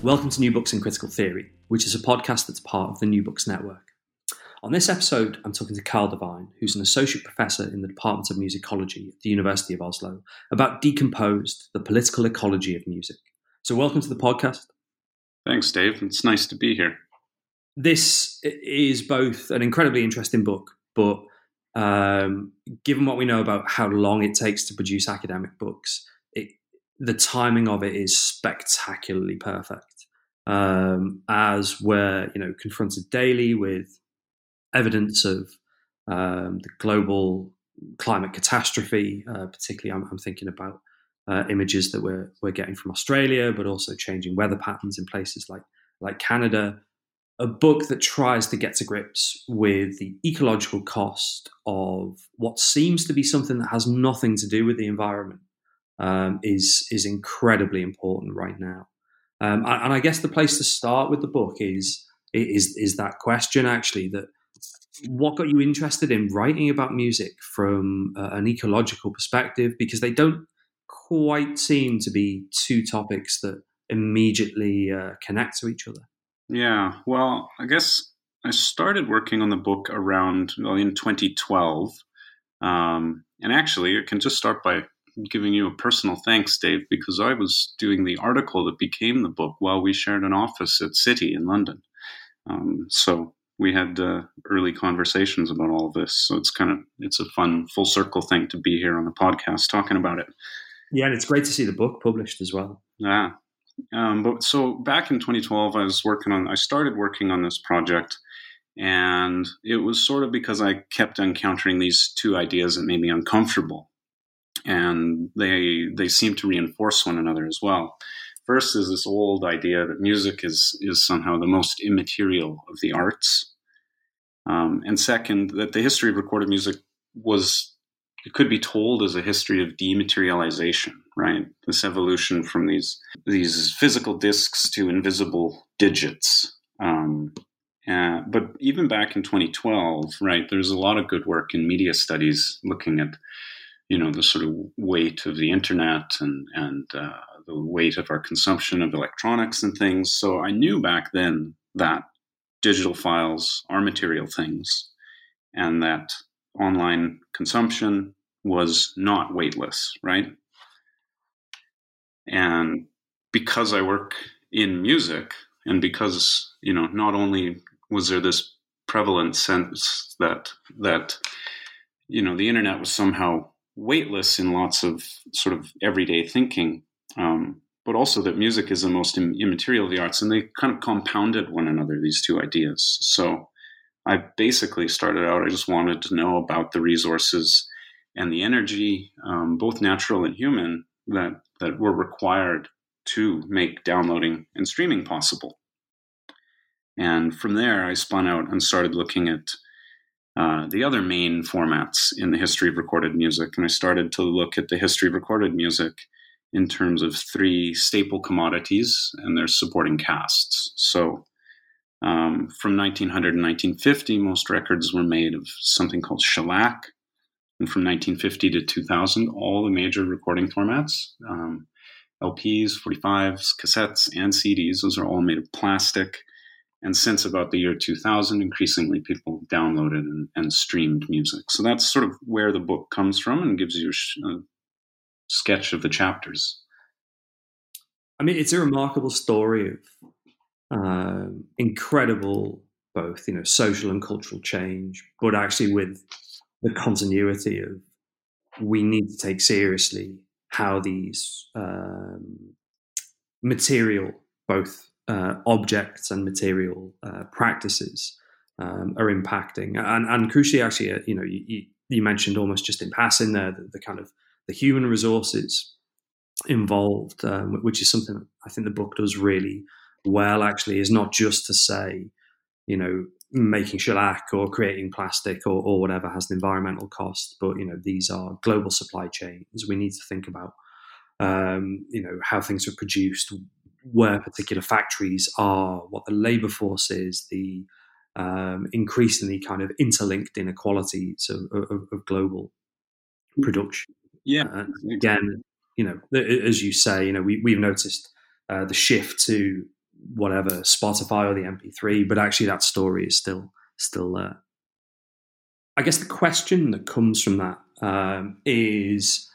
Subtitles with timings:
[0.00, 3.06] Welcome to New Books in Critical Theory, which is a podcast that's part of the
[3.06, 3.88] New Books Network.
[4.62, 8.30] On this episode, I'm talking to Kyle Devine, who's an associate professor in the Department
[8.30, 13.16] of Musicology at the University of Oslo, about Decomposed, the political ecology of music.
[13.62, 14.66] So, welcome to the podcast.
[15.44, 16.00] Thanks, Dave.
[16.00, 16.96] It's nice to be here.
[17.76, 21.24] This is both an incredibly interesting book, but
[21.74, 22.52] um,
[22.84, 26.08] given what we know about how long it takes to produce academic books,
[26.98, 30.06] the timing of it is spectacularly perfect.
[30.46, 33.98] Um, as we're you know confronted daily with
[34.74, 35.50] evidence of
[36.10, 37.52] um, the global
[37.98, 40.80] climate catastrophe, uh, particularly I'm, I'm, thinking about
[41.28, 45.46] uh, images that we're we're getting from Australia, but also changing weather patterns in places
[45.48, 45.62] like
[46.00, 46.80] like Canada.
[47.40, 53.06] A book that tries to get to grips with the ecological cost of what seems
[53.06, 55.38] to be something that has nothing to do with the environment
[55.98, 58.88] um, is is incredibly important right now.
[59.40, 63.18] Um, and I guess the place to start with the book is is is that
[63.20, 64.26] question actually that
[65.06, 70.10] what got you interested in writing about music from uh, an ecological perspective because they
[70.10, 70.46] don't
[70.88, 76.00] quite seem to be two topics that immediately uh, connect to each other.
[76.48, 78.12] Yeah, well, I guess
[78.44, 81.92] I started working on the book around well in 2012,
[82.60, 84.82] um, and actually, I can just start by
[85.30, 89.28] giving you a personal thanks, Dave, because I was doing the article that became the
[89.28, 91.82] book while we shared an office at City in London.
[92.48, 96.14] Um, so we had uh, early conversations about all of this.
[96.26, 99.10] So it's kind of it's a fun full circle thing to be here on the
[99.10, 100.26] podcast talking about it.
[100.92, 102.82] Yeah, and it's great to see the book published as well.
[102.98, 103.32] Yeah.
[103.92, 106.48] Um, but so back in 2012, I was working on.
[106.48, 108.16] I started working on this project,
[108.76, 113.10] and it was sort of because I kept encountering these two ideas that made me
[113.10, 113.90] uncomfortable
[114.68, 117.96] and they they seem to reinforce one another as well.
[118.46, 122.92] First is this old idea that music is is somehow the most immaterial of the
[122.92, 123.54] arts,
[124.48, 126.76] um, and second that the history of recorded music
[127.14, 127.74] was
[128.26, 131.46] it could be told as a history of dematerialization, right?
[131.66, 136.56] This evolution from these these physical discs to invisible digits.
[136.78, 137.32] Um,
[137.88, 141.94] uh, but even back in 2012, right, there's a lot of good work in media
[141.94, 143.16] studies looking at
[143.88, 148.10] you know the sort of weight of the internet and and uh, the weight of
[148.10, 150.12] our consumption of electronics and things.
[150.12, 152.02] So I knew back then that
[152.60, 154.90] digital files are material things,
[155.54, 156.12] and that
[156.60, 160.32] online consumption was not weightless, right?
[162.26, 162.86] And
[163.32, 164.14] because I work
[164.52, 165.32] in music,
[165.64, 168.54] and because you know, not only was there this
[168.86, 171.16] prevalent sense that that
[172.08, 173.48] you know the internet was somehow
[173.78, 176.82] weightless in lots of sort of everyday thinking,
[177.16, 180.74] um, but also that music is the most immaterial of the arts, and they kind
[180.74, 182.98] of compounded one another, these two ideas.
[183.00, 183.48] So
[184.04, 187.66] I basically started out, I just wanted to know about the resources
[188.16, 192.68] and the energy, um, both natural and human, that, that were required
[193.06, 195.58] to make downloading and streaming possible.
[196.98, 199.46] And from there, I spun out and started looking at
[200.38, 203.50] uh, the other main formats in the history of recorded music.
[203.56, 205.92] And I started to look at the history of recorded music
[206.52, 210.72] in terms of three staple commodities and their supporting casts.
[210.76, 211.24] So
[212.02, 216.86] um, from 1900 to 1950, most records were made of something called shellac.
[217.58, 221.66] And from 1950 to 2000, all the major recording formats um,
[222.22, 226.18] LPs, 45s, cassettes, and CDs those are all made of plastic
[226.82, 231.50] and since about the year 2000, increasingly people downloaded and, and, streamed music.
[231.50, 233.90] So that's sort of where the book comes from and gives you
[234.24, 234.38] a,
[235.30, 236.62] sketch of the chapters.
[238.18, 239.78] I mean, it's a remarkable story of
[240.70, 241.26] uh,
[241.58, 242.62] incredible
[242.94, 246.02] both, you know, social and cultural change, but actually with
[246.62, 247.80] the continuity of
[248.60, 250.16] we need to take seriously
[250.48, 252.54] how these um,
[253.42, 254.12] material,
[254.48, 258.16] both uh, objects and material uh, practices
[258.58, 259.78] um, are impacting.
[259.78, 263.52] And, and crucially, actually, uh, you know, you, you, mentioned almost just in passing there
[263.52, 264.10] the, the, kind of
[264.46, 265.74] the human resources
[266.46, 269.64] involved, um, which is something I think the book does really
[270.04, 270.42] well.
[270.42, 272.10] Actually, is not just to say,
[272.66, 277.58] you know, making shellac or creating plastic or, or whatever has an environmental cost, but
[277.58, 279.64] you know, these are global supply chains.
[279.68, 280.52] We need to think about,
[281.20, 283.32] um, you know, how things are produced,
[283.92, 287.64] where particular factories are, what the labor force is, the
[288.16, 292.52] um, increasingly kind of interlinked inequalities of, of, of global
[293.38, 293.42] mm.
[293.42, 293.94] production.
[294.24, 294.44] Yeah.
[294.52, 295.42] Uh, again,
[295.76, 298.10] you know, as you say, you know, we, we've noticed
[298.48, 299.64] uh, the shift to
[300.14, 304.42] whatever Spotify or the MP3, but actually that story is still still there.
[305.76, 309.30] I guess the question that comes from that um, is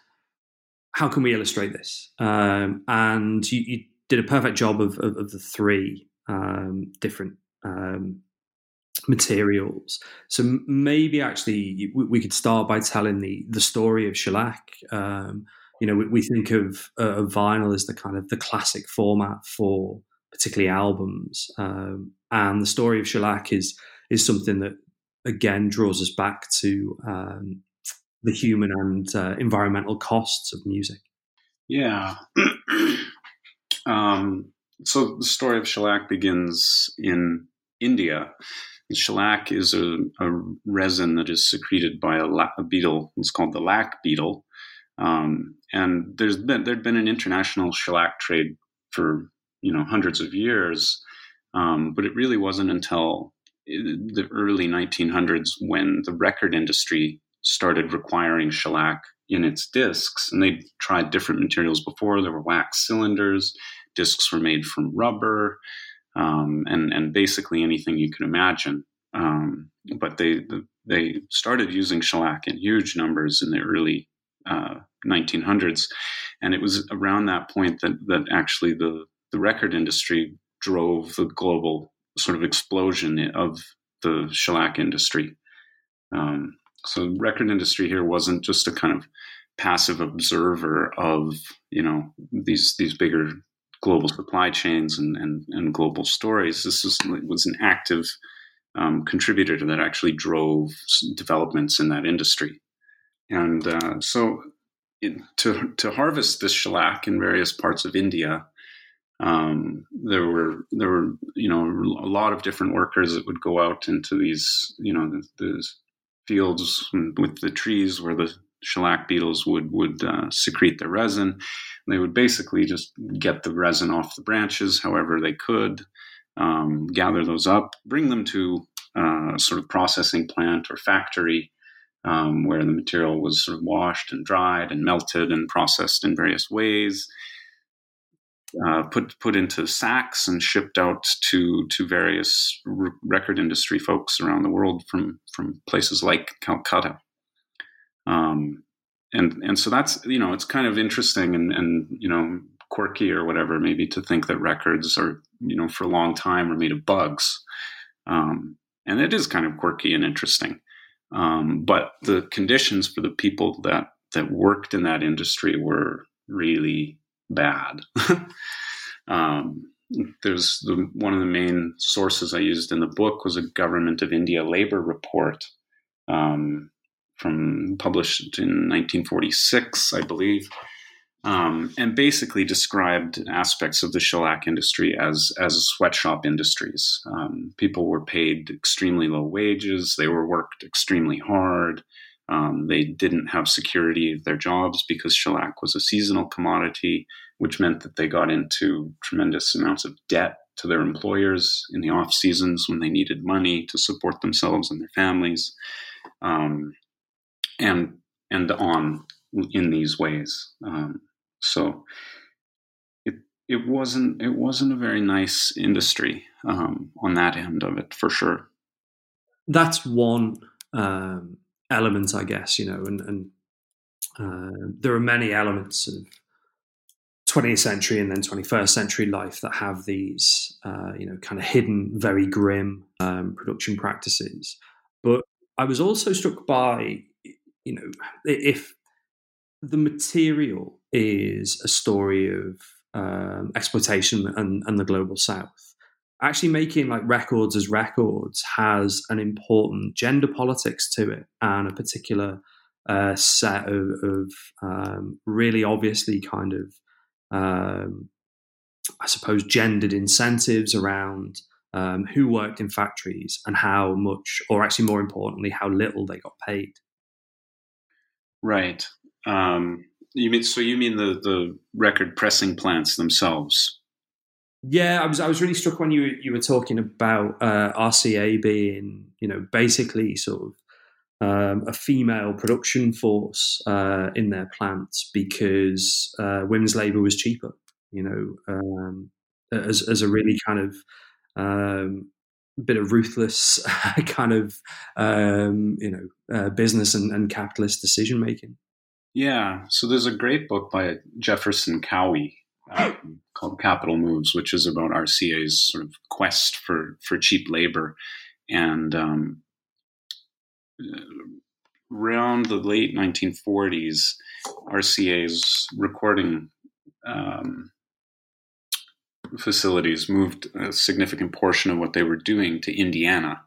[0.91, 2.11] how can we illustrate this?
[2.19, 3.83] Um, and you, you,
[4.15, 7.33] did a perfect job of, of, of the three um, different
[7.65, 8.21] um,
[9.07, 9.99] materials.
[10.29, 14.61] So maybe actually we, we, could start by telling the the story of shellac.
[14.91, 15.45] Um,
[15.81, 19.45] you know, we, we think of, uh, vinyl as the kind of the classic format
[19.57, 19.99] for
[20.31, 23.75] particularly albums, um, and the story of shellac is
[24.11, 24.73] is something that
[25.25, 27.61] again draws us back to um,
[28.21, 30.99] the human and uh, environmental costs of music.
[31.67, 32.15] Yeah.
[33.85, 34.51] um,
[34.85, 37.47] so the story of shellac begins in
[37.79, 38.31] India
[38.91, 40.31] Shellac is a, a,
[40.65, 43.13] resin that is secreted by a, la- a, beetle.
[43.17, 44.45] It's called the lac beetle.
[44.97, 48.57] Um, and there's been there'd been an international shellac trade
[48.91, 49.31] for
[49.61, 51.01] you know hundreds of years,
[51.53, 53.33] um, but it really wasn't until
[53.65, 59.01] the early 1900s when the record industry started requiring shellac
[59.33, 60.31] in its discs.
[60.31, 62.21] And they tried different materials before.
[62.21, 63.53] There were wax cylinders.
[63.95, 65.59] Discs were made from rubber
[66.15, 68.83] um, and and basically anything you can imagine.
[69.13, 70.41] Um, but they
[70.85, 74.07] they started using shellac in huge numbers in the early
[74.49, 74.75] uh,
[75.05, 75.85] 1900s,
[76.41, 81.25] and it was around that point that that actually the the record industry drove the
[81.25, 83.59] global sort of explosion of
[84.03, 85.35] the shellac industry.
[86.15, 89.07] Um, so the record industry here wasn't just a kind of
[89.57, 91.35] passive observer of
[91.69, 93.31] you know these these bigger
[93.83, 96.63] global supply chains and, and, and global stories.
[96.63, 96.97] This was,
[97.27, 98.05] was an active
[98.75, 100.69] um, contributor that actually drove
[101.15, 102.61] developments in that industry.
[103.29, 104.41] And uh, so
[105.35, 108.45] to, to harvest this shellac in various parts of India,
[109.19, 113.61] um, there were there were you know a lot of different workers that would go
[113.61, 115.67] out into these you know the, the
[116.27, 118.33] fields with the trees where the
[118.63, 121.39] shellac beetles would would uh, secrete the resin.
[121.87, 125.81] They would basically just get the resin off the branches however they could,
[126.37, 128.65] um, gather those up, bring them to
[128.97, 131.51] uh, a sort of processing plant or factory
[132.05, 136.15] um, where the material was sort of washed and dried and melted and processed in
[136.15, 137.07] various ways.
[138.67, 144.19] Uh, put put into sacks and shipped out to to various r- record industry folks
[144.19, 146.99] around the world from from places like Calcutta.
[148.05, 148.63] Um,
[149.13, 152.39] and and so that's you know it's kind of interesting and and you know
[152.69, 156.51] quirky or whatever maybe to think that records are you know for a long time
[156.51, 157.43] are made of bugs
[158.07, 160.59] um, and it is kind of quirky and interesting
[161.13, 166.97] um, but the conditions for the people that that worked in that industry were really
[167.33, 167.81] bad
[169.07, 169.63] um,
[170.23, 174.01] there's the, one of the main sources I used in the book was a government
[174.01, 175.45] of India labor report
[176.07, 176.71] um,
[177.17, 180.49] from published in 1946, I believe,
[181.23, 187.01] um, and basically described aspects of the shellac industry as as sweatshop industries.
[187.05, 189.95] Um, people were paid extremely low wages.
[189.97, 191.83] They were worked extremely hard.
[192.29, 197.05] Um, they didn't have security of their jobs because shellac was a seasonal commodity,
[197.37, 201.89] which meant that they got into tremendous amounts of debt to their employers in the
[201.89, 205.53] off seasons when they needed money to support themselves and their families.
[206.21, 206.73] Um,
[207.59, 207.97] and
[208.31, 209.05] and on
[209.51, 210.51] in these ways.
[210.65, 211.01] Um,
[211.39, 211.83] so
[213.05, 213.15] it
[213.47, 218.09] it wasn't it wasn't a very nice industry um, on that end of it for
[218.09, 218.47] sure.
[219.47, 220.37] That's one
[220.73, 221.37] um,
[221.73, 222.59] element, I guess.
[222.59, 223.29] You know, and, and
[224.19, 226.05] uh, there are many elements of
[227.29, 231.45] 20th century and then 21st century life that have these, uh, you know, kind of
[231.45, 234.57] hidden, very grim um, production practices.
[235.03, 235.21] But
[235.57, 237.03] I was also struck by
[237.65, 237.91] you know,
[238.25, 238.73] if
[239.61, 242.61] the material is a story of
[242.93, 245.62] um, exploitation and, and the global south,
[246.23, 251.73] actually making like records as records has an important gender politics to it and a
[251.73, 252.39] particular
[252.89, 256.73] uh, set of, of um, really obviously kind of
[257.31, 258.09] um,
[259.01, 261.41] I suppose, gendered incentives around
[261.73, 266.17] um, who worked in factories and how much, or actually more importantly, how little they
[266.17, 266.73] got paid.
[268.41, 268.85] Right.
[269.25, 270.61] Um, you mean so?
[270.61, 273.79] You mean the the record pressing plants themselves?
[274.63, 278.41] Yeah, I was I was really struck when you you were talking about uh, RCA
[278.41, 280.53] being you know basically sort of
[281.21, 287.57] um, a female production force uh, in their plants because uh, women's labour was cheaper.
[287.91, 289.11] You know, um,
[289.51, 290.75] as as a really kind of
[291.35, 292.09] um,
[292.63, 293.61] bit of ruthless
[294.05, 294.57] kind of
[294.95, 298.55] um, you know uh, business and, and capitalist decision making.
[299.13, 302.37] Yeah, so there's a great book by Jefferson Cowie
[302.71, 307.95] um, called Capital Moves, which is about RCA's sort of quest for for cheap labor,
[308.49, 309.43] and um,
[311.91, 314.15] around the late 1940s,
[314.67, 316.49] RCA's recording
[317.05, 317.71] um,
[319.37, 323.41] facilities moved a significant portion of what they were doing to Indiana.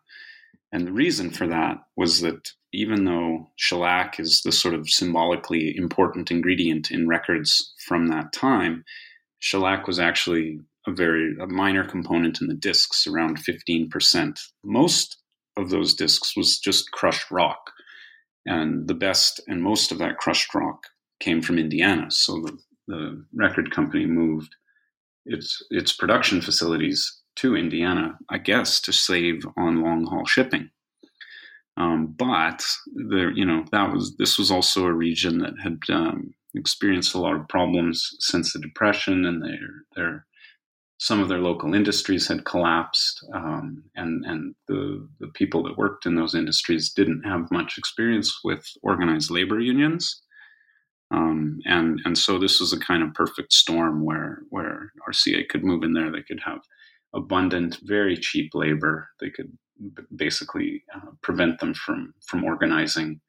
[0.73, 5.75] And the reason for that was that even though shellac is the sort of symbolically
[5.77, 8.85] important ingredient in records from that time,
[9.39, 14.39] shellac was actually a very a minor component in the discs, around 15%.
[14.63, 15.17] Most
[15.57, 17.73] of those discs was just crushed rock.
[18.45, 20.87] And the best and most of that crushed rock
[21.19, 22.11] came from Indiana.
[22.11, 24.55] So the, the record company moved
[25.25, 30.71] its its production facilities to Indiana, I guess, to save on long haul shipping.
[31.77, 32.65] Um, but
[32.95, 37.19] there, you know, that was this was also a region that had um, experienced a
[37.21, 40.27] lot of problems since the depression, and their their
[40.99, 46.07] some of their local industries had collapsed, um, and and the the people that worked
[46.07, 50.23] in those industries didn't have much experience with organized labor unions.
[51.11, 55.63] Um, and and so this was a kind of perfect storm where where RCA could
[55.63, 56.11] move in there.
[56.11, 56.61] They could have
[57.17, 59.09] abundant, very cheap labor.
[59.21, 59.57] They could
[60.15, 63.21] basically uh, prevent them from from organizing.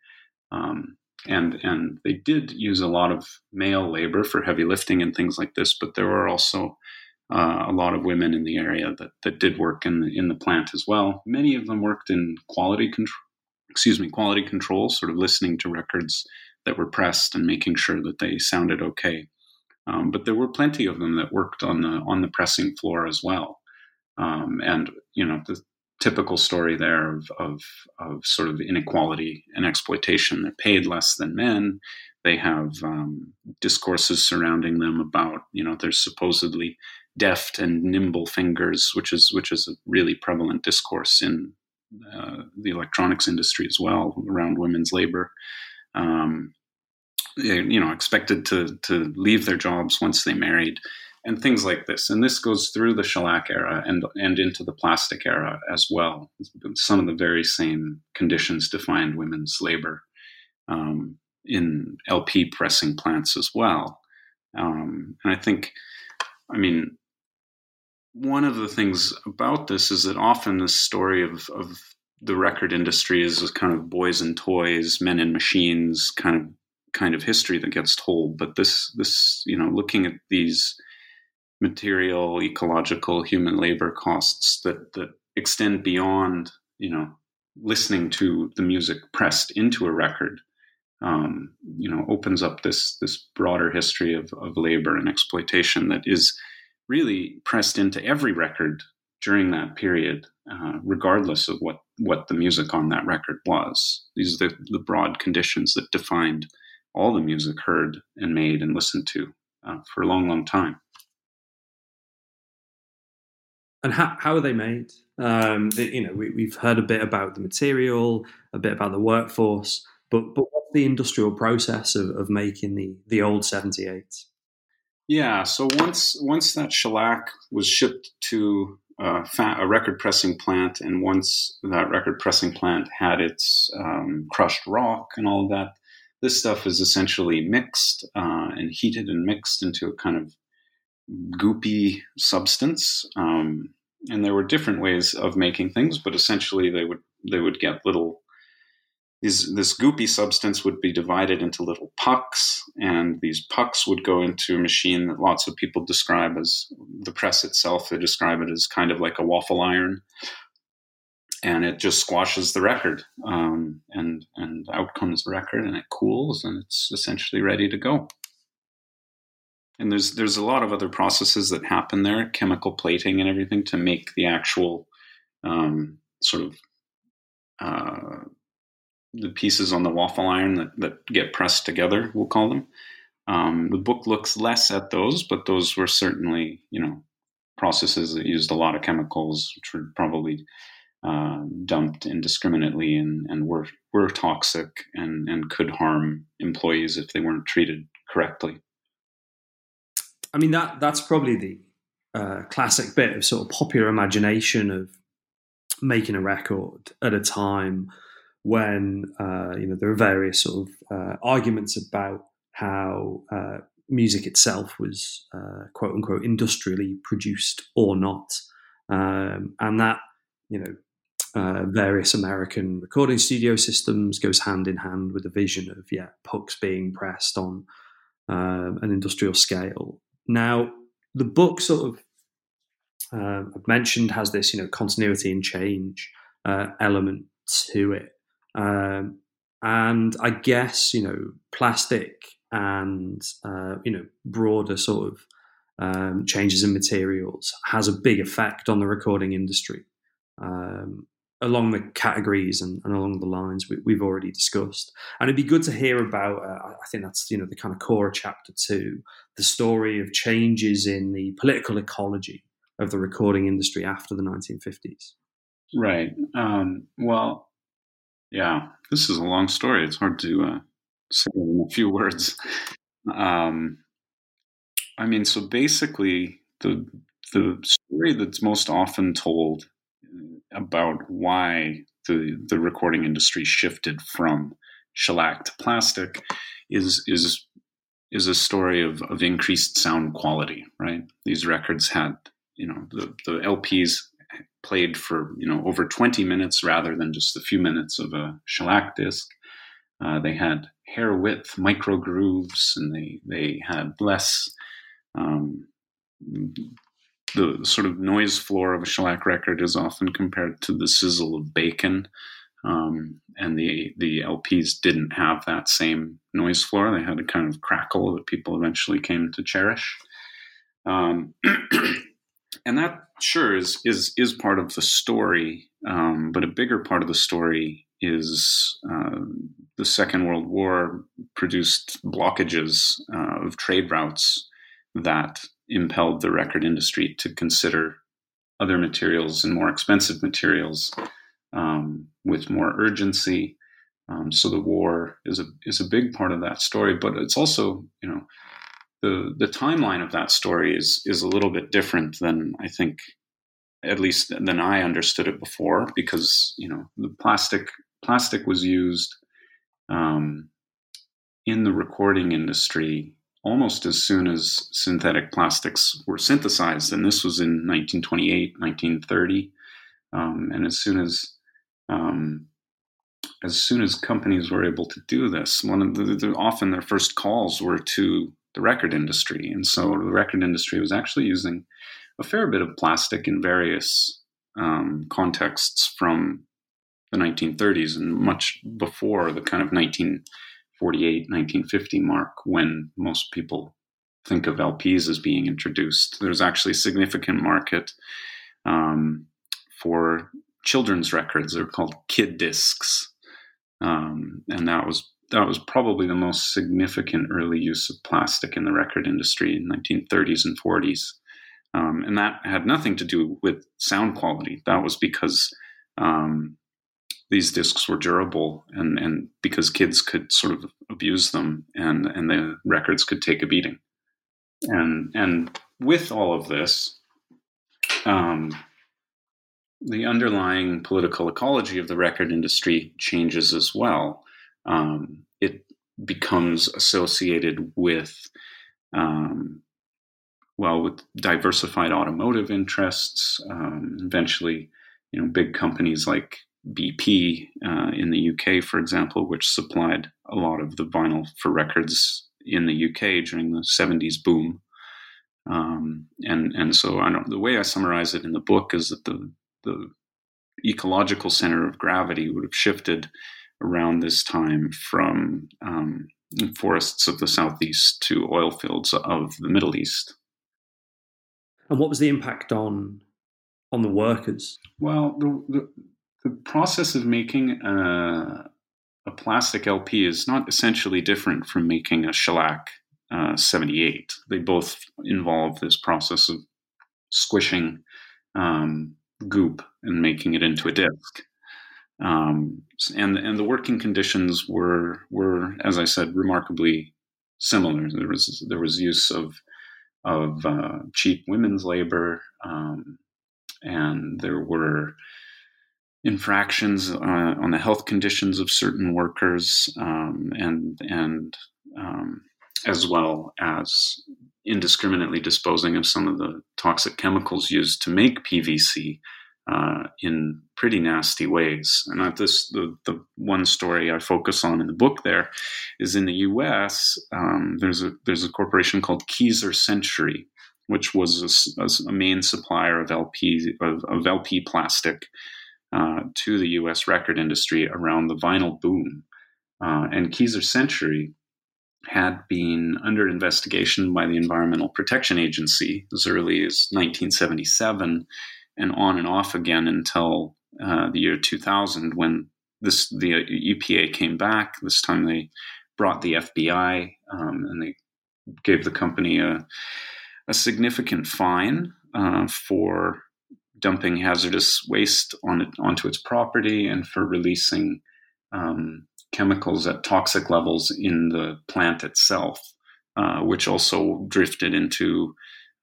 [0.52, 5.16] Um, and and they did use a lot of male labor for heavy lifting and
[5.16, 6.78] things like this, but there were also
[7.34, 10.28] uh, a lot of women in the area that, that did work in the in
[10.28, 11.24] the plant as well.
[11.26, 13.26] Many of them worked in quality control,
[13.70, 16.26] excuse me, quality control, sort of listening to records
[16.66, 19.28] that were pressed and making sure that they sounded okay.
[19.88, 23.08] Um, but there were plenty of them that worked on the on the pressing floor
[23.08, 23.60] as well.
[24.18, 25.62] Um, and you know the
[26.02, 27.62] typical story there of, of
[28.00, 30.44] of sort of inequality and exploitation.
[30.44, 31.80] They're paid less than men.
[32.24, 36.78] They have um, discourses surrounding them about you know they're supposedly
[37.18, 41.54] deft and nimble fingers, which is which is a really prevalent discourse in
[42.14, 45.32] uh, the electronics industry as well around women's labor.
[45.96, 46.54] Um,
[47.38, 50.80] you know expected to to leave their jobs once they married
[51.28, 52.10] and things like this.
[52.10, 56.32] And this goes through the shellac era and and into the plastic era as well.
[56.76, 60.02] Some of the very same conditions defined women's labor
[60.68, 64.00] um, in lp pressing plants as well.
[64.58, 65.74] Um, and i think
[66.52, 66.98] i mean
[68.14, 71.78] one of the things about this is that often the story of, of
[72.22, 76.48] the record industry is kind of boys and toys, men and machines, kind of
[76.94, 78.38] kind of history that gets told.
[78.38, 80.76] But this this you know looking at these
[81.62, 87.10] material, ecological, human labor costs that that extend beyond you know
[87.62, 90.42] listening to the music pressed into a record.
[91.02, 96.02] Um, you know, opens up this this broader history of, of labor and exploitation that
[96.06, 96.36] is
[96.90, 98.82] really pressed into every record
[99.22, 104.08] during that period, uh, regardless of what what the music on that record was.
[104.16, 106.48] These are the, the broad conditions that defined
[106.94, 109.28] all the music heard and made and listened to
[109.68, 110.80] uh, for a long, long time.
[113.84, 114.92] And how, how are they made?
[115.20, 118.92] Um, the, you know, we, have heard a bit about the material, a bit about
[118.92, 123.88] the workforce, but but what's the industrial process of, of making the the old seventy
[123.88, 124.26] eight?
[125.08, 131.02] Yeah, so once once that shellac was shipped to uh, a record pressing plant, and
[131.02, 135.74] once that record pressing plant had its um, crushed rock and all of that,
[136.22, 140.36] this stuff is essentially mixed uh, and heated and mixed into a kind of
[141.40, 143.06] goopy substance.
[143.16, 143.70] Um,
[144.10, 147.00] and there were different ways of making things, but essentially they would
[147.30, 148.22] they would get little
[149.22, 154.22] these this goopy substance would be divided into little pucks, and these pucks would go
[154.22, 156.68] into a machine that lots of people describe as
[157.02, 157.90] the press itself.
[157.90, 160.04] They describe it as kind of like a waffle iron,
[161.44, 165.86] and it just squashes the record um, and and out comes the record and it
[165.90, 168.08] cools and it's essentially ready to go
[169.80, 173.64] and there's there's a lot of other processes that happen there, chemical plating and everything,
[173.66, 174.88] to make the actual
[175.44, 176.56] um, sort of
[177.60, 178.24] uh,
[179.14, 182.12] the pieces on the waffle iron that, that get pressed together.
[182.14, 182.68] We'll call them.
[183.28, 187.04] Um, the book looks less at those, but those were certainly you know
[187.58, 190.46] processes that used a lot of chemicals, which were probably
[191.04, 197.20] uh, dumped indiscriminately and, and were were toxic and, and could harm employees if they
[197.20, 198.60] weren't treated correctly.
[200.38, 201.60] I mean that that's probably the
[202.14, 204.92] uh, classic bit of sort of popular imagination of
[205.82, 207.88] making a record at a time
[208.44, 213.58] when uh, you know there are various sort of uh, arguments about how uh,
[213.90, 218.30] music itself was uh, quote unquote industrially produced or not,
[218.90, 219.98] um, and that
[220.50, 220.76] you know
[221.34, 226.10] uh, various American recording studio systems goes hand in hand with the vision of yeah
[226.24, 227.66] pucks being pressed on
[228.30, 230.00] um, an industrial scale.
[230.28, 230.72] Now
[231.16, 232.04] the book sort of
[233.14, 236.12] uh, I've mentioned has this you know continuity and change
[236.46, 237.26] uh, element
[237.72, 238.12] to it,
[238.56, 239.20] um,
[239.62, 241.18] and I guess you know
[241.52, 245.26] plastic and uh, you know broader sort of
[245.80, 249.84] um, changes in materials has a big effect on the recording industry.
[250.42, 251.08] Um,
[251.42, 254.92] along the categories and, and, along the lines we, have already discussed.
[255.20, 256.44] And it'd be good to hear about.
[256.44, 259.02] Uh, I think that's you know the kind of core of chapter two,
[259.36, 262.44] the story of changes in the political ecology
[262.80, 265.14] of the recording industry after the 1950s.
[265.76, 266.14] Right.
[266.36, 267.50] Um, well,
[268.32, 269.84] yeah, this is a long story.
[269.84, 270.60] It's hard to uh,
[271.12, 272.38] say in a few words.
[273.14, 273.80] Um,
[274.98, 276.86] I mean, so basically, the
[277.34, 279.68] the story that's most often told
[280.06, 284.54] uh, about why the the recording industry shifted from
[284.94, 286.22] shellac to plastic
[286.70, 287.48] is is
[288.12, 291.04] is a story of, of increased sound quality, right?
[291.26, 292.14] These records had,
[292.56, 293.98] you know, the, the LPs
[294.64, 298.40] played for, you know, over 20 minutes rather than just a few minutes of a
[298.46, 299.28] shellac disc.
[300.04, 304.50] Uh, they had hair width micro grooves, and they they had less
[305.18, 305.68] um,
[307.36, 311.36] the sort of noise floor of a shellac record is often compared to the sizzle
[311.36, 312.08] of bacon.
[312.64, 316.92] Um, and the the LPs didn't have that same noise floor.
[316.92, 319.98] They had a kind of crackle that people eventually came to cherish.
[320.86, 321.34] Um,
[322.66, 327.02] and that sure is is is part of the story, um, but a bigger part
[327.02, 329.20] of the story is uh,
[329.78, 331.04] the Second World War
[331.36, 334.48] produced blockages uh, of trade routes
[334.96, 337.98] that impelled the record industry to consider
[338.60, 340.92] other materials and more expensive materials
[341.54, 343.58] um, with more urgency.
[344.10, 347.38] Um, so the war is a is a big part of that story, but it's
[347.38, 348.22] also you know
[349.02, 353.00] the the timeline of that story is is a little bit different than I think
[353.84, 357.70] at least than I understood it before because you know the plastic
[358.04, 359.14] plastic was used
[359.90, 360.50] um,
[361.46, 363.14] in the recording industry
[363.48, 369.52] almost as soon as synthetic plastics were synthesized, and this was in 1928, 1930.
[370.12, 371.34] Um, and as soon as
[371.88, 372.48] um,
[373.44, 376.82] as soon as companies were able to do this, one of the, the, often their
[376.82, 381.66] first calls were to the record industry, and so the record industry was actually using
[382.20, 384.22] a fair bit of plastic in various
[384.60, 386.44] um, contexts from
[387.14, 389.70] the 1930s and much before the kind of
[390.80, 393.76] 1948, 1950 mark when most people
[394.26, 396.18] think of LPs as being introduced.
[396.20, 397.92] There's actually a significant market
[398.66, 399.26] um,
[399.82, 400.30] for
[400.64, 401.54] children's records.
[401.54, 403.14] They're called kid discs,
[403.82, 408.64] um, and that was that was probably the most significant early use of plastic in
[408.64, 411.02] the record industry in 1930s and 40s.
[411.74, 414.64] Um, and that had nothing to do with sound quality.
[414.66, 415.54] That was because
[415.98, 416.58] um,
[417.30, 422.30] these discs were durable and, and because kids could sort of abuse them and, and
[422.30, 423.78] the records could take a beating.
[424.64, 427.00] And, and with all of this,
[428.06, 428.52] um,
[429.82, 434.24] the underlying political ecology of the record industry changes as well.
[434.66, 435.66] Um, it
[436.04, 438.18] becomes associated with,
[438.94, 439.62] um,
[440.58, 443.40] well, with diversified automotive interests.
[443.50, 444.70] Um, eventually,
[445.12, 446.38] you know, big companies like
[446.74, 451.52] BP uh, in the UK, for example, which supplied a lot of the vinyl for
[451.52, 454.62] records in the UK during the 70s boom.
[455.50, 458.90] Um, and and so I don't, the way I summarize it in the book is
[458.90, 459.32] that the
[459.64, 459.90] the
[460.66, 463.10] ecological center of gravity would have shifted
[463.62, 466.08] around this time from um,
[466.58, 470.16] forests of the southeast to oil fields of the Middle East.
[471.70, 473.02] And what was the impact on
[473.72, 474.60] on the workers?
[474.80, 475.70] Well, the the,
[476.28, 478.50] the process of making a,
[479.06, 482.68] a, plastic LP is not essentially different from making a shellac
[483.12, 484.14] uh, 78.
[484.30, 486.38] They both involve this process of
[487.10, 487.84] squishing
[488.36, 488.96] um,
[489.30, 491.24] goop and making it into a disc.
[492.04, 492.62] Um,
[492.96, 496.94] and and the working conditions were were, as I said, remarkably
[497.40, 497.90] similar.
[497.90, 499.34] There was there was use of
[500.06, 503.00] of uh, cheap women's labor, um,
[503.64, 504.94] and there were
[506.08, 511.38] infractions uh, on the health conditions of certain workers, um, and and
[511.78, 512.22] um,
[512.66, 514.02] as well as
[514.46, 519.00] indiscriminately disposing of some of the toxic chemicals used to make PVC
[519.52, 521.84] uh, in pretty nasty ways.
[521.88, 525.30] And at this, the, the one story I focus on in the book there
[525.82, 526.98] is in the U.S.
[527.12, 530.26] Um, there's a there's a corporation called Keysor Century,
[530.68, 535.06] which was a, a main supplier of LP of, of LP plastic
[535.74, 536.88] uh, to the U.S.
[536.88, 539.04] record industry around the vinyl boom.
[539.64, 541.14] Uh, and Keysor Century
[541.88, 548.06] had been under investigation by the Environmental Protection Agency as early as 1977
[548.58, 552.28] and on and off again until uh, the year 2000 when
[552.62, 554.56] this the EPA came back.
[554.62, 555.30] This time they
[555.78, 557.76] brought the FBI um, and they
[558.44, 559.46] gave the company a,
[560.28, 563.02] a significant fine uh, for
[563.60, 567.82] dumping hazardous waste on onto its property and for releasing
[568.32, 572.40] um, chemicals at toxic levels in the plant itself,
[572.98, 575.14] uh, which also drifted into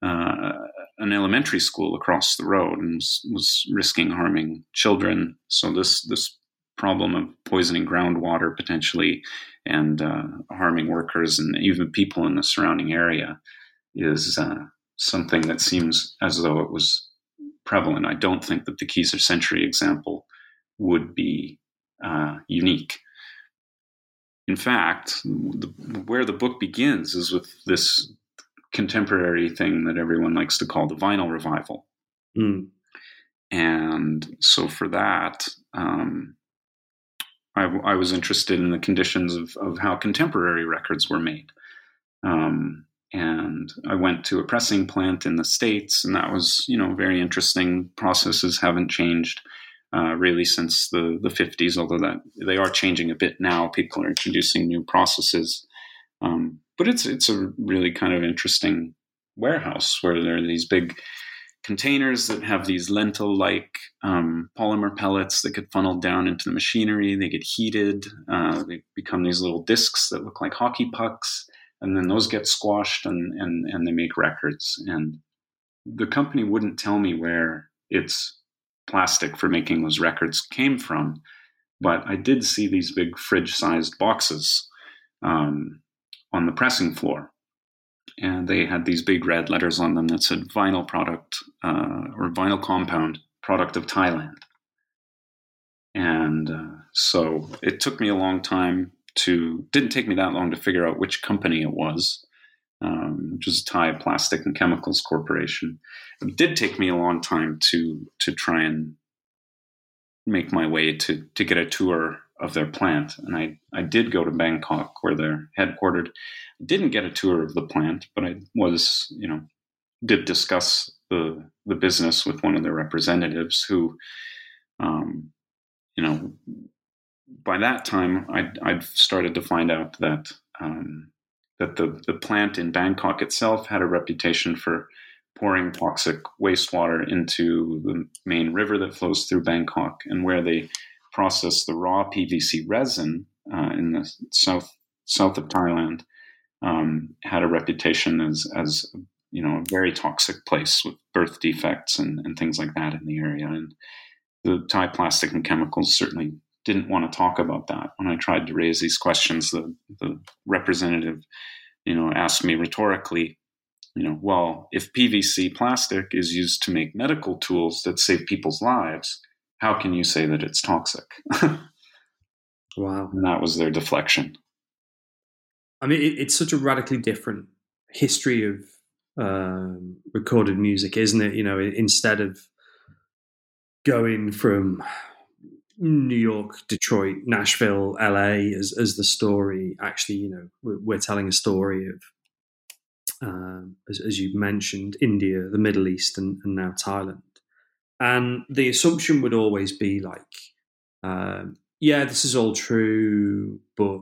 [0.03, 0.51] uh,
[0.97, 5.35] an elementary school across the road and was, was, risking harming children.
[5.47, 6.37] So this this
[6.77, 9.21] problem of poisoning groundwater potentially
[9.65, 13.39] and uh, harming workers and even people in the surrounding area
[13.95, 14.55] is uh,
[14.97, 17.04] something that seems as though it was
[17.65, 18.05] prevalent.
[18.05, 20.25] I don't think that the Keysor Century example
[20.77, 21.59] would be
[22.03, 22.99] uh, unique.
[24.47, 25.73] In fact, the,
[26.05, 28.11] where the book begins is with this
[28.73, 31.87] contemporary thing that everyone likes to call the vinyl revival.
[32.37, 32.67] Mm.
[33.51, 36.35] And so for that, um,
[37.55, 41.51] I, I, was interested in the conditions of, of how contemporary records were made.
[42.23, 46.77] Um, and I went to a pressing plant in the States, and that was, you
[46.77, 47.89] know, very interesting.
[47.95, 49.41] Processes haven't changed
[49.95, 53.67] uh, really since the, the 50s, although that they are changing a bit now.
[53.67, 55.65] People are introducing new processes.
[56.21, 58.93] Um, but it's it's a really kind of interesting
[59.37, 60.95] warehouse where there are these big
[61.63, 67.15] containers that have these lentil-like um, polymer pellets that get funneled down into the machinery.
[67.15, 68.05] They get heated.
[68.31, 71.49] Uh, they become these little discs that look like hockey pucks,
[71.81, 74.81] and then those get squashed and and and they make records.
[74.87, 75.17] And
[75.85, 78.39] the company wouldn't tell me where its
[78.87, 81.21] plastic for making those records came from,
[81.81, 84.69] but I did see these big fridge-sized boxes.
[85.23, 85.81] Um,
[86.35, 87.31] on the pressing floor.
[88.19, 92.29] And they had these big red letters on them that said vinyl product uh, or
[92.29, 94.35] vinyl compound product of Thailand.
[95.93, 100.51] And uh, so it took me a long time to, didn't take me that long
[100.51, 102.25] to figure out which company it was,
[102.81, 105.79] um, which was Thai Plastic and Chemicals Corporation.
[106.21, 108.95] It did take me a long time to, to try and
[110.25, 113.17] make my way to, to get a tour of their plant.
[113.19, 116.09] And I, I did go to Bangkok where they're headquartered.
[116.65, 119.41] Didn't get a tour of the plant, but I was, you know,
[120.03, 123.97] did discuss the the business with one of their representatives who,
[124.79, 125.31] um,
[125.95, 126.33] you know,
[127.43, 131.11] by that time I'd, I'd started to find out that um,
[131.59, 134.89] that the, the plant in Bangkok itself had a reputation for
[135.37, 140.69] pouring toxic wastewater into the main river that flows through Bangkok and where they
[141.11, 146.01] process the raw PVC resin uh, in the south south of Thailand
[146.61, 148.85] um, had a reputation as as
[149.31, 153.05] you know a very toxic place with birth defects and, and things like that in
[153.05, 153.47] the area.
[153.47, 153.73] And
[154.43, 156.33] the Thai Plastic and Chemicals certainly
[156.65, 157.91] didn't want to talk about that.
[157.97, 161.19] When I tried to raise these questions, the the representative,
[161.85, 163.37] you know, asked me rhetorically,
[163.95, 168.61] you know, well, if PVC plastic is used to make medical tools that save people's
[168.61, 169.21] lives,
[169.59, 171.05] how can you say that it's toxic?
[171.41, 173.09] wow.
[173.13, 174.37] And that was their deflection.
[175.81, 177.45] I mean, it, it's such a radically different
[177.91, 178.55] history of
[179.17, 181.35] um, recorded music, isn't it?
[181.35, 182.39] You know, instead of
[183.85, 184.83] going from
[185.77, 189.75] New York, Detroit, Nashville, LA as as the story.
[189.81, 192.01] Actually, you know, we're, we're telling a story of,
[193.21, 197.21] um, as, as, you mentioned, India, the Middle East, and, and, now Thailand.
[197.99, 200.21] And the assumption would always be like,
[201.03, 203.99] um, yeah, this is all true, but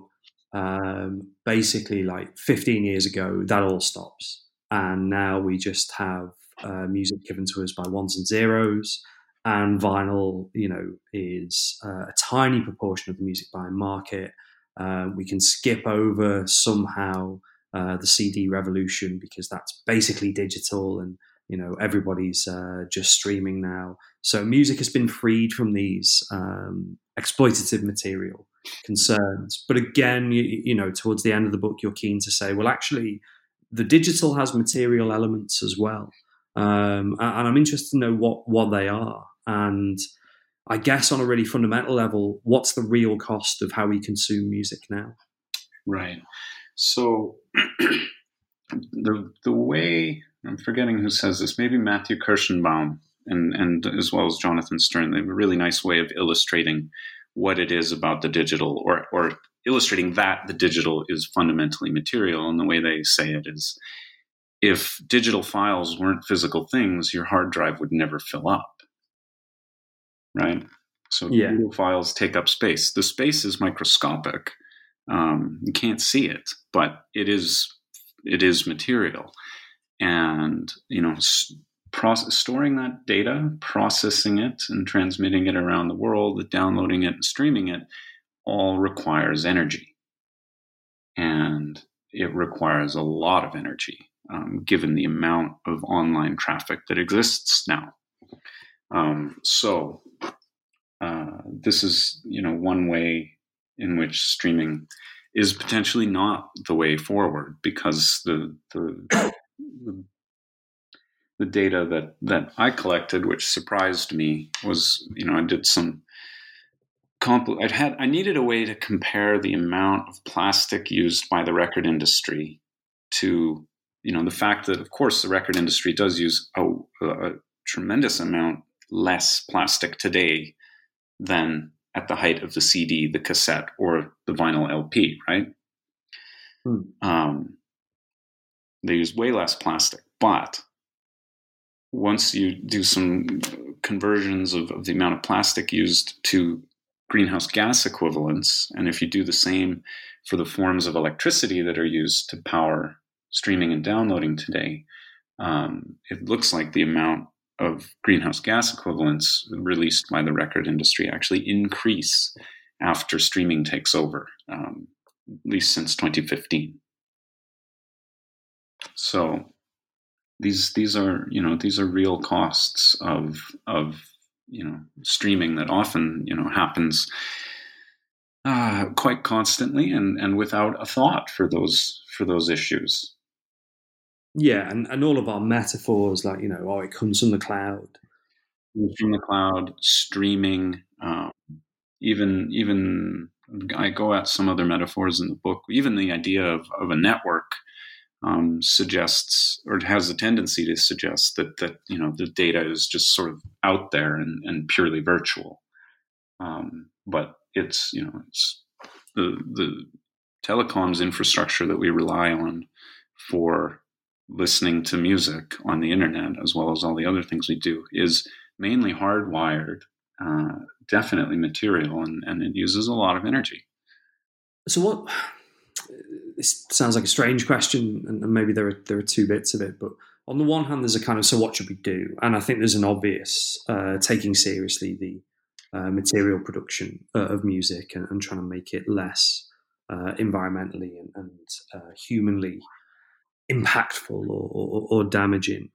[0.54, 6.30] um, basically, like 15 years ago, that all stops, and now we just have
[6.64, 9.04] uh, music given to us by ones and zeros
[9.46, 14.32] and vinyl, you know, is uh, a tiny proportion of the music buying market.
[14.80, 17.40] Uh, we can skip over somehow
[17.74, 21.18] uh, the CD revolution because that's basically digital, and
[21.50, 23.98] you know everybody's uh, just streaming now.
[24.22, 28.48] So music has been freed from these um, exploitative material
[28.86, 29.64] concerns.
[29.68, 32.54] But again, you, you know, towards the end of the book, you're keen to say,
[32.54, 33.20] well, actually,
[33.72, 36.10] the digital has material elements as well.
[36.56, 39.26] Um, and I'm interested to know what what they are.
[39.48, 40.00] And
[40.68, 44.50] I guess on a really fundamental level, what's the real cost of how we consume
[44.50, 45.16] music now?
[45.86, 46.22] Right.
[46.76, 47.36] So
[48.70, 54.26] the the way I'm forgetting who says this, maybe Matthew Kirschenbaum and and as well
[54.26, 56.90] as Jonathan Sterne, they have a really nice way of illustrating
[57.34, 62.50] what it is about the digital or or illustrating that the digital is fundamentally material
[62.50, 63.78] and the way they say it is
[64.62, 68.73] if digital files weren't physical things your hard drive would never fill up
[70.34, 70.64] right?
[71.14, 71.52] So yeah.
[71.52, 72.94] Google files take up space.
[72.94, 74.52] The space is microscopic.
[75.12, 77.72] Um, you can't see it, but it is
[78.24, 79.32] it is material,
[80.00, 81.16] and you know,
[81.92, 87.26] process, storing that data, processing it, and transmitting it around the world, downloading it and
[87.26, 87.82] streaming it,
[88.46, 89.96] all requires energy,
[91.18, 96.98] and it requires a lot of energy, um, given the amount of online traffic that
[96.98, 97.94] exists now.
[98.94, 100.02] Um, so
[101.02, 103.32] uh, this is you know one way
[103.78, 104.88] in which streaming
[105.36, 109.34] is potentially not the way forward because the the,
[111.40, 116.04] the, data that that I collected, which surprised me, was you know I did some
[117.26, 121.54] I had I needed a way to compare the amount of plastic used by the
[121.54, 122.60] record industry
[123.12, 123.66] to
[124.04, 126.64] you know the fact that of course the record industry does use a,
[127.02, 127.32] a
[127.66, 130.56] tremendous amount less plastic today
[131.20, 135.48] than at the height of the CD, the cassette, or the vinyl LP, right?
[136.64, 136.82] Hmm.
[137.02, 137.58] Um,
[138.84, 140.62] they use way less plastic, but
[141.92, 143.40] once you do some
[143.82, 146.62] conversions of, of, the amount of plastic used to
[147.10, 149.84] greenhouse gas equivalents, and if you do the same
[150.26, 152.98] for the forms of electricity that are used to power
[153.30, 154.86] streaming and downloading today,
[155.40, 157.28] um, it looks like the amount
[157.64, 162.36] of greenhouse gas equivalents released by the record industry actually increase
[162.82, 164.88] after streaming takes over, um,
[165.30, 166.80] at least since 2015.
[168.96, 169.54] So
[170.40, 174.02] these these are you know these are real costs of of
[174.48, 177.08] you know streaming that often you know happens
[178.46, 183.16] uh, quite constantly and and without a thought for those for those issues.
[184.36, 187.38] Yeah, and, and all of our metaphors, like, you know, oh, it comes from the
[187.38, 187.88] cloud.
[188.98, 191.32] From the cloud, streaming, um,
[192.02, 193.30] even, even
[193.76, 195.62] I go at some other metaphors in the book.
[195.70, 197.52] Even the idea of, of a network
[198.26, 202.88] um, suggests, or has a tendency to suggest that, that, you know, the data is
[202.88, 205.62] just sort of out there and, and purely virtual.
[206.40, 208.64] Um, but it's, you know, it's
[209.16, 209.86] the, the
[210.44, 212.66] telecoms infrastructure that we rely on
[213.30, 213.82] for
[214.30, 217.86] listening to music on the internet, as well as all the other things we do,
[217.92, 219.82] is mainly hardwired,
[220.24, 220.60] uh,
[220.90, 223.64] definitely material, and, and it uses a lot of energy.
[224.68, 225.10] So, what?
[226.38, 229.62] This sounds like a strange question, and maybe there are there are two bits of
[229.62, 229.80] it.
[229.80, 229.92] But
[230.28, 232.16] on the one hand, there's a kind of so what should we do?
[232.22, 235.22] And I think there's an obvious uh, taking seriously the
[235.78, 239.50] uh, material production uh, of music and, and, trying to make it less
[239.90, 241.32] uh, environmentally and, and
[241.74, 242.60] uh, humanly
[243.52, 245.70] impactful or, or, or damaging.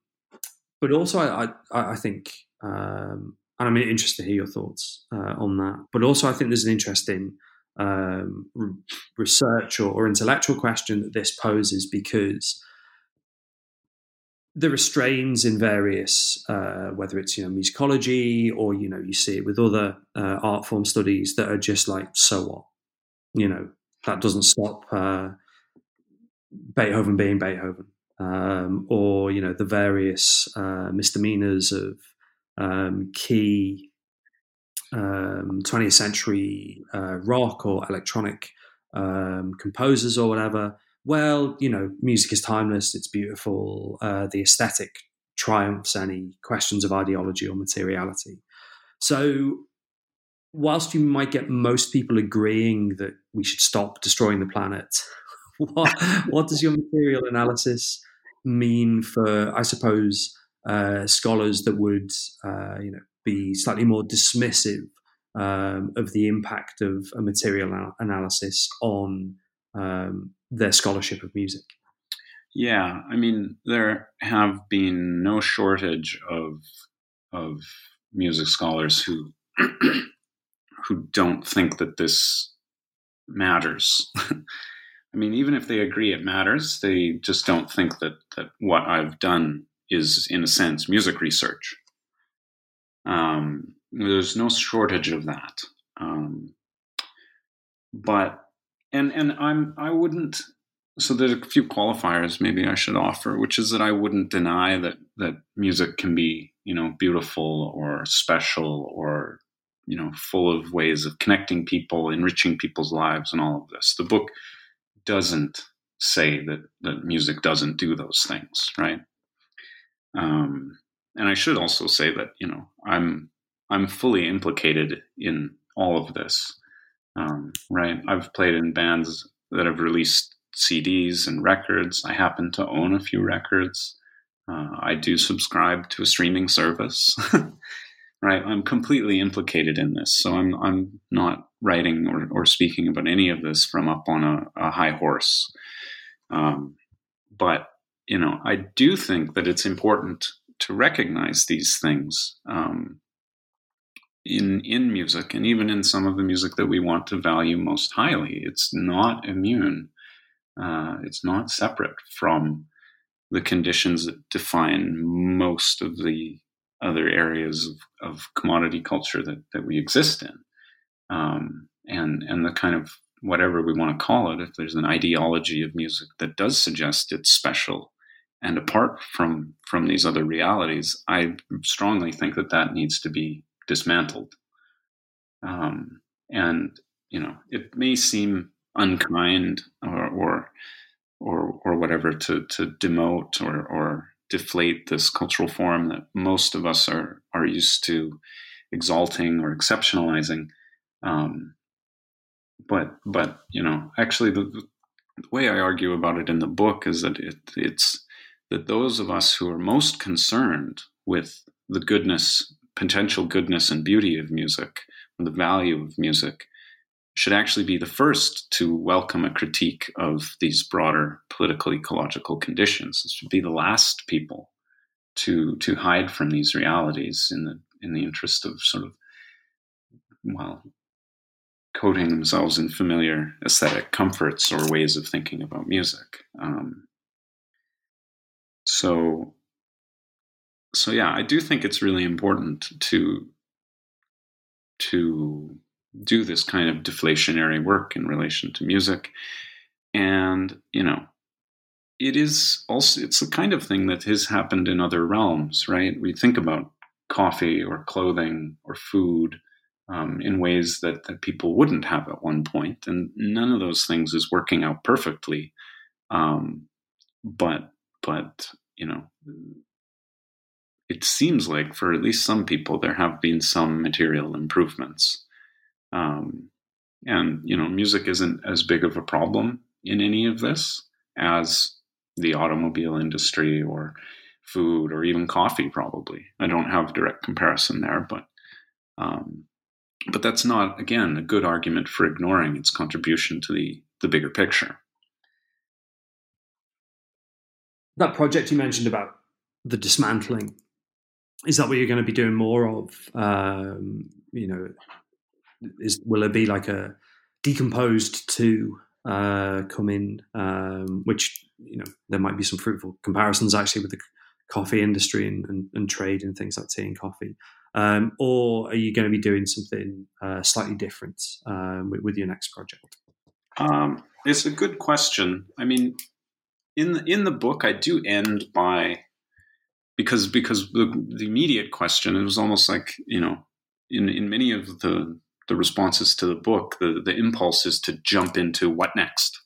[0.80, 2.30] But also, I, I, I think,
[2.62, 5.84] um, and I'm interested to hear your thoughts uh, on that.
[5.92, 7.32] But also, I think there's an interesting
[7.78, 8.50] um,
[9.16, 12.62] research or, or intellectual question that this poses because
[14.54, 19.12] there are strains in various, uh, whether it's you know musicology or you know you
[19.12, 22.64] see it with other uh, art form studies that are just like so what,
[23.34, 23.68] you know
[24.04, 25.28] that doesn't stop uh,
[26.74, 27.86] Beethoven being Beethoven,
[28.18, 31.98] um, or you know the various uh, misdemeanors of
[32.56, 33.90] um, key
[34.92, 38.50] um, 20th century uh, rock or electronic
[38.94, 40.78] um, composers or whatever.
[41.04, 44.90] Well, you know, music is timeless, it's beautiful, uh, the aesthetic
[45.36, 48.42] triumphs any questions of ideology or materiality.
[49.00, 49.58] So,
[50.52, 54.88] whilst you might get most people agreeing that we should stop destroying the planet,
[55.74, 55.94] what,
[56.30, 58.00] what does your material analysis
[58.44, 60.34] mean for, I suppose,
[60.68, 62.10] uh, scholars that would,
[62.44, 64.88] uh, you know, be slightly more dismissive
[65.38, 69.34] um, of the impact of a material analysis on
[69.74, 71.64] um, their scholarship of music?
[72.54, 76.62] Yeah, I mean, there have been no shortage of
[77.32, 77.60] of
[78.12, 79.32] music scholars who
[80.86, 82.54] who don't think that this
[83.28, 84.10] matters.
[85.14, 88.82] I mean, even if they agree it matters, they just don't think that that what
[88.82, 91.76] I've done is, in a sense, music research.
[93.06, 95.62] Um, there's no shortage of that.
[95.98, 96.54] Um,
[97.92, 98.44] but
[98.92, 100.42] and and I'm I wouldn't.
[100.98, 104.76] So there's a few qualifiers maybe I should offer, which is that I wouldn't deny
[104.78, 109.38] that that music can be you know beautiful or special or
[109.86, 113.94] you know full of ways of connecting people, enriching people's lives, and all of this.
[113.96, 114.28] The book
[115.08, 115.64] doesn't
[115.98, 119.00] say that that music doesn't do those things, right?
[120.16, 120.78] Um,
[121.16, 123.30] and I should also say that you know I'm
[123.70, 126.54] I'm fully implicated in all of this.
[127.16, 132.04] Um, right, I've played in bands that have released CDs and records.
[132.04, 133.96] I happen to own a few records.
[134.50, 137.16] Uh, I do subscribe to a streaming service.
[138.22, 143.08] right, I'm completely implicated in this, so I'm I'm not writing or, or speaking about
[143.08, 145.52] any of this from up on a, a high horse.
[146.30, 146.76] Um,
[147.36, 147.68] but
[148.06, 150.26] you know, I do think that it's important
[150.60, 153.00] to recognize these things um,
[154.24, 157.56] in in music, and even in some of the music that we want to value
[157.56, 158.42] most highly.
[158.44, 159.90] It's not immune.
[160.60, 162.66] Uh, it's not separate from
[163.30, 166.40] the conditions that define most of the
[166.82, 167.66] other areas
[168.02, 170.38] of, of commodity culture that, that we exist in.
[171.10, 172.90] Um, and and the kind of
[173.22, 177.12] whatever we want to call it, if there's an ideology of music that does suggest
[177.12, 177.92] it's special
[178.42, 183.44] and apart from from these other realities, I strongly think that that needs to be
[183.66, 184.34] dismantled.
[185.46, 186.78] Um, and
[187.10, 190.50] you know, it may seem unkind or or
[191.20, 196.66] or, or whatever to to demote or or deflate this cultural form that most of
[196.66, 198.20] us are are used to
[198.72, 200.48] exalting or exceptionalizing.
[201.02, 201.54] Um,
[202.68, 204.44] but but you know, actually, the,
[205.16, 208.04] the way I argue about it in the book is that it, it's
[208.50, 214.18] that those of us who are most concerned with the goodness, potential goodness and beauty
[214.18, 214.80] of music,
[215.18, 216.46] and the value of music,
[217.18, 223.02] should actually be the first to welcome a critique of these broader political ecological conditions.
[223.04, 224.52] It should be the last people
[225.16, 228.92] to to hide from these realities in the in the interest of sort of
[230.22, 230.62] well
[231.76, 236.18] coating themselves in familiar aesthetic comforts or ways of thinking about music.
[236.40, 236.84] Um,
[238.62, 239.34] so
[240.74, 243.26] so yeah i do think it's really important to
[244.78, 245.58] to
[246.04, 249.10] do this kind of deflationary work in relation to music.
[249.94, 251.06] And you know
[251.98, 256.00] it is also it's the kind of thing that has happened in other realms right?
[256.00, 256.70] We think about
[257.08, 259.40] coffee or clothing or food
[259.88, 263.86] um, in ways that, that people wouldn't have at one point and none of those
[263.86, 265.52] things is working out perfectly.
[266.10, 266.68] Um,
[267.24, 267.72] but
[268.02, 269.04] but you know
[270.88, 275.26] it seems like for at least some people there have been some material improvements
[275.92, 276.48] um,
[277.06, 280.82] and you know music isn't as big of a problem in any of this
[281.16, 281.76] as
[282.16, 283.94] the automobile industry or
[284.42, 286.26] food or even coffee probably.
[286.40, 288.26] I don't have direct comparison there but
[288.96, 289.44] um,
[290.10, 294.30] but that's not again a good argument for ignoring its contribution to the the bigger
[294.30, 294.78] picture.
[297.96, 299.16] That project you mentioned about
[299.64, 300.54] the dismantling
[301.46, 303.10] is that what you're going to be doing more of?
[303.14, 304.68] Um, you know
[305.80, 306.94] is will there be like a
[307.42, 308.78] decomposed to
[309.08, 313.90] uh, come in um, which you know there might be some fruitful comparisons actually with
[313.90, 313.98] the
[314.50, 317.36] coffee industry and, and, and trade and things like tea and coffee.
[317.74, 322.16] Um, or are you going to be doing something uh, slightly different um, with, with,
[322.16, 322.96] your next project?
[323.58, 325.44] Um, it's a good question.
[325.58, 325.96] I mean
[326.78, 329.00] in the, in the book, I do end by
[329.96, 333.38] because because the, the immediate question it was almost like you know
[333.90, 335.18] in in many of the
[335.48, 339.40] the responses to the book, the the impulse is to jump into what next,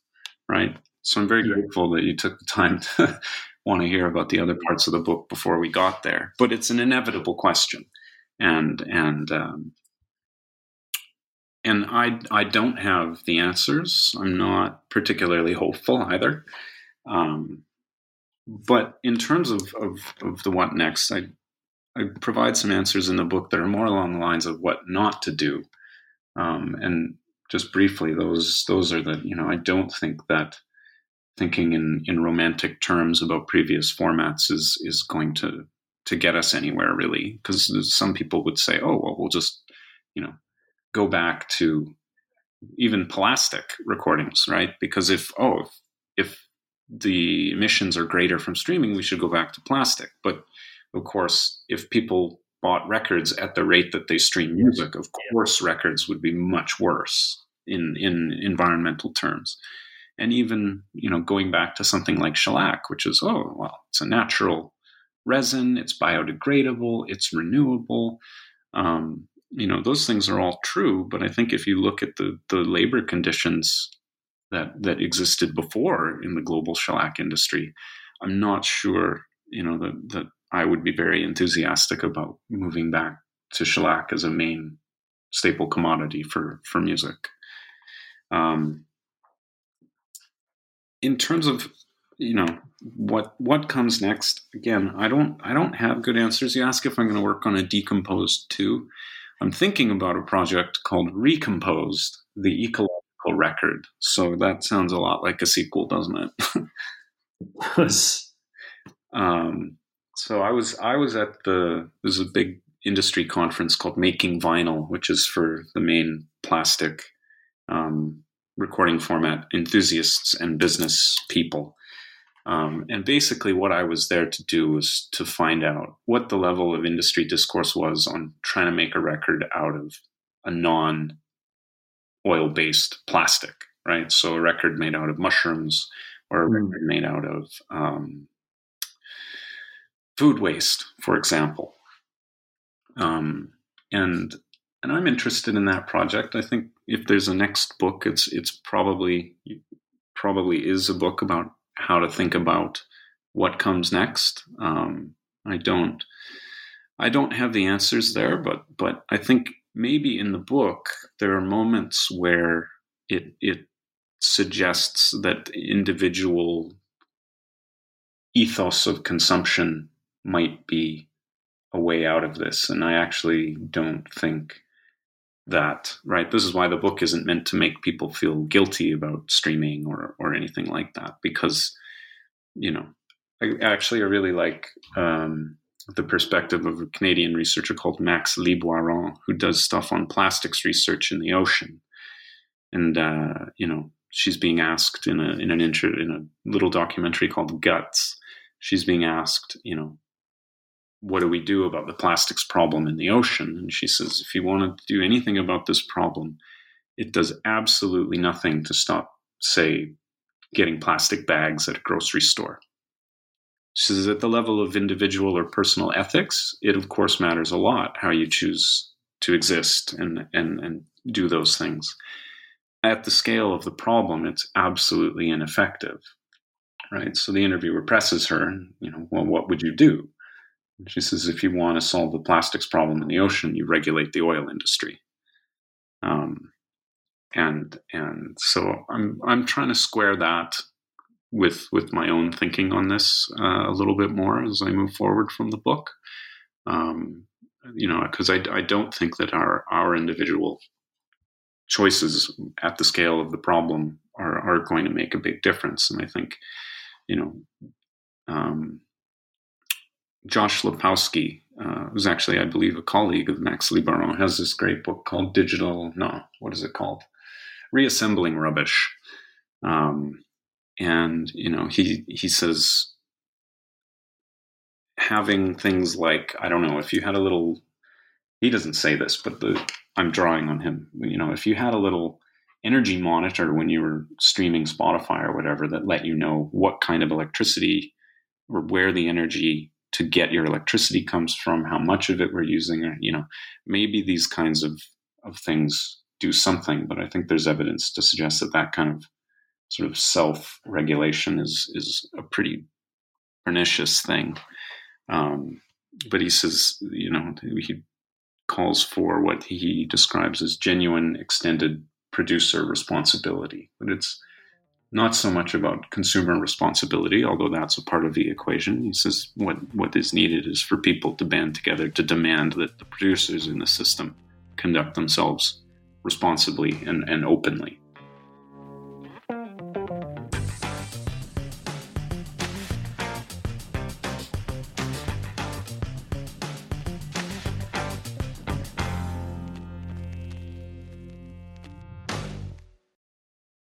[0.48, 0.76] right?
[1.02, 3.20] So I'm very grateful that you took the time to
[3.64, 6.32] want to hear about the other parts of the book before we got there.
[6.38, 7.86] But it's an inevitable question,
[8.38, 9.72] and and um,
[11.64, 14.14] and I I don't have the answers.
[14.18, 16.44] I'm not particularly hopeful either.
[17.06, 17.64] Um,
[18.46, 21.28] but in terms of, of, of the what next, I
[21.94, 24.88] I provide some answers in the book that are more along the lines of what
[24.88, 25.64] not to do.
[26.36, 27.14] Um, and
[27.50, 30.58] just briefly, those those are the you know I don't think that
[31.36, 35.66] thinking in in romantic terms about previous formats is is going to
[36.06, 37.40] to get us anywhere really.
[37.42, 39.62] Because some people would say oh well we'll just
[40.14, 40.32] you know
[40.92, 41.94] go back to
[42.78, 44.70] even plastic recordings right?
[44.80, 46.48] Because if oh if, if
[46.88, 50.10] the emissions are greater from streaming we should go back to plastic.
[50.22, 50.44] But
[50.94, 55.60] of course if people bought records at the rate that they stream music of course
[55.60, 59.58] records would be much worse in in environmental terms.
[60.18, 64.00] And even you know going back to something like shellac which is oh well it's
[64.00, 64.72] a natural
[65.26, 68.18] resin it's biodegradable it's renewable.
[68.74, 72.16] Um, you know those things are all true but i think if you look at
[72.16, 73.90] the the labor conditions
[74.50, 77.72] that that existed before in the global shellac industry
[78.22, 83.18] i'm not sure you know that that i would be very enthusiastic about moving back
[83.52, 84.78] to shellac as a main
[85.32, 87.16] staple commodity for for music.
[88.30, 88.84] Um,
[91.00, 91.68] in terms of
[92.18, 92.46] you know
[92.80, 96.54] what what comes next again i don't i don't have good answers.
[96.54, 98.88] You ask if i'm going to work on a decomposed two
[99.40, 103.84] i'm thinking about a project called recomposed the ecological record.
[103.98, 106.30] So that sounds a lot like a sequel doesn't
[107.76, 107.90] it?
[109.14, 109.76] Um,
[110.22, 114.88] so i was i was at the there's a big industry conference called making vinyl
[114.88, 117.02] which is for the main plastic
[117.68, 118.22] um,
[118.56, 121.76] recording format enthusiasts and business people.
[122.44, 126.36] Um, and basically, what I was there to do was to find out what the
[126.36, 129.94] level of industry discourse was on trying to make a record out of
[130.44, 131.18] a non
[132.26, 133.54] oil based plastic,
[133.86, 134.10] right?
[134.10, 135.88] So, a record made out of mushrooms
[136.30, 136.54] or a mm.
[136.54, 138.26] record made out of um,
[140.16, 141.74] food waste, for example.
[142.96, 143.52] Um,
[143.90, 144.34] and
[144.82, 146.34] and I'm interested in that project.
[146.34, 149.36] I think if there's a next book, it's it's probably
[150.14, 152.82] probably is a book about how to think about
[153.32, 154.44] what comes next.
[154.60, 155.14] Um,
[155.46, 156.04] I don't
[156.98, 160.88] I don't have the answers there, but but I think maybe in the book
[161.18, 162.68] there are moments where
[163.08, 163.66] it it
[164.20, 166.72] suggests that individual
[168.34, 169.88] ethos of consumption
[170.24, 171.08] might be
[171.74, 174.54] a way out of this, and I actually don't think
[175.46, 176.30] that, right?
[176.30, 180.14] This is why the book isn't meant to make people feel guilty about streaming or
[180.18, 181.76] or anything like that, because
[182.54, 182.86] you know,
[183.42, 185.56] I actually I really like um,
[185.96, 191.10] the perspective of a Canadian researcher called Max Liboiron, who does stuff on plastics research
[191.10, 191.80] in the ocean,
[192.72, 196.70] and uh, you know, she's being asked in a in an intro in a little
[196.70, 198.16] documentary called Guts.
[198.60, 199.98] She's being asked, you know,
[201.02, 203.58] what do we do about the plastics problem in the ocean?
[203.58, 206.38] And she says, if you want to do anything about this problem,
[206.96, 209.92] it does absolutely nothing to stop, say,
[210.54, 212.60] getting plastic bags at a grocery store.
[213.74, 217.56] She says, at the level of individual or personal ethics, it of course matters a
[217.56, 218.92] lot how you choose
[219.22, 221.96] to exist and, and, and do those things.
[222.84, 226.00] At the scale of the problem, it's absolutely ineffective.
[226.92, 227.16] Right.
[227.16, 230.10] So the interviewer presses her, you know, well, what would you do?
[230.88, 234.12] She says if you want to solve the plastics problem in the ocean, you regulate
[234.12, 235.00] the oil industry.
[236.02, 236.52] Um,
[237.34, 240.56] and and so I'm I'm trying to square that
[241.30, 244.92] with with my own thinking on this uh, a little bit more as I move
[244.94, 245.90] forward from the book.
[246.66, 247.26] Um,
[247.74, 250.58] you know, because I, I don't think that our our individual
[251.68, 255.90] choices at the scale of the problem are are going to make a big difference.
[255.90, 256.36] And I think,
[257.08, 257.34] you know,
[258.28, 258.80] um,
[260.26, 264.84] Josh Lepawsky, uh, who's actually, I believe, a colleague of Max Liboiron, has this great
[264.84, 267.02] book called Digital, no, what is it called?
[267.72, 268.94] Reassembling Rubbish.
[269.62, 270.24] Um,
[270.78, 272.92] and, you know, he, he says
[274.98, 277.62] having things like, I don't know, if you had a little,
[278.40, 279.60] he doesn't say this, but the,
[279.96, 280.88] I'm drawing on him.
[280.94, 282.20] You know, if you had a little
[282.64, 287.02] energy monitor when you were streaming Spotify or whatever that let you know what kind
[287.02, 287.92] of electricity
[288.48, 292.42] or where the energy to get your electricity comes from, how much of it we're
[292.42, 293.24] using, you know,
[293.66, 294.80] maybe these kinds of
[295.24, 296.86] of things do something.
[296.86, 299.04] But I think there's evidence to suggest that that kind of
[299.68, 302.64] sort of self regulation is is a pretty
[303.44, 304.36] pernicious thing.
[305.08, 305.60] Um,
[306.10, 307.82] but he says, you know, he
[308.48, 313.70] calls for what he describes as genuine extended producer responsibility.
[313.78, 314.20] But it's
[314.92, 318.84] not so much about consumer responsibility, although that's a part of the equation.
[318.84, 322.78] He says what, what is needed is for people to band together to demand that
[322.78, 324.14] the producers in the system
[324.56, 325.62] conduct themselves
[326.02, 327.78] responsibly and, and openly.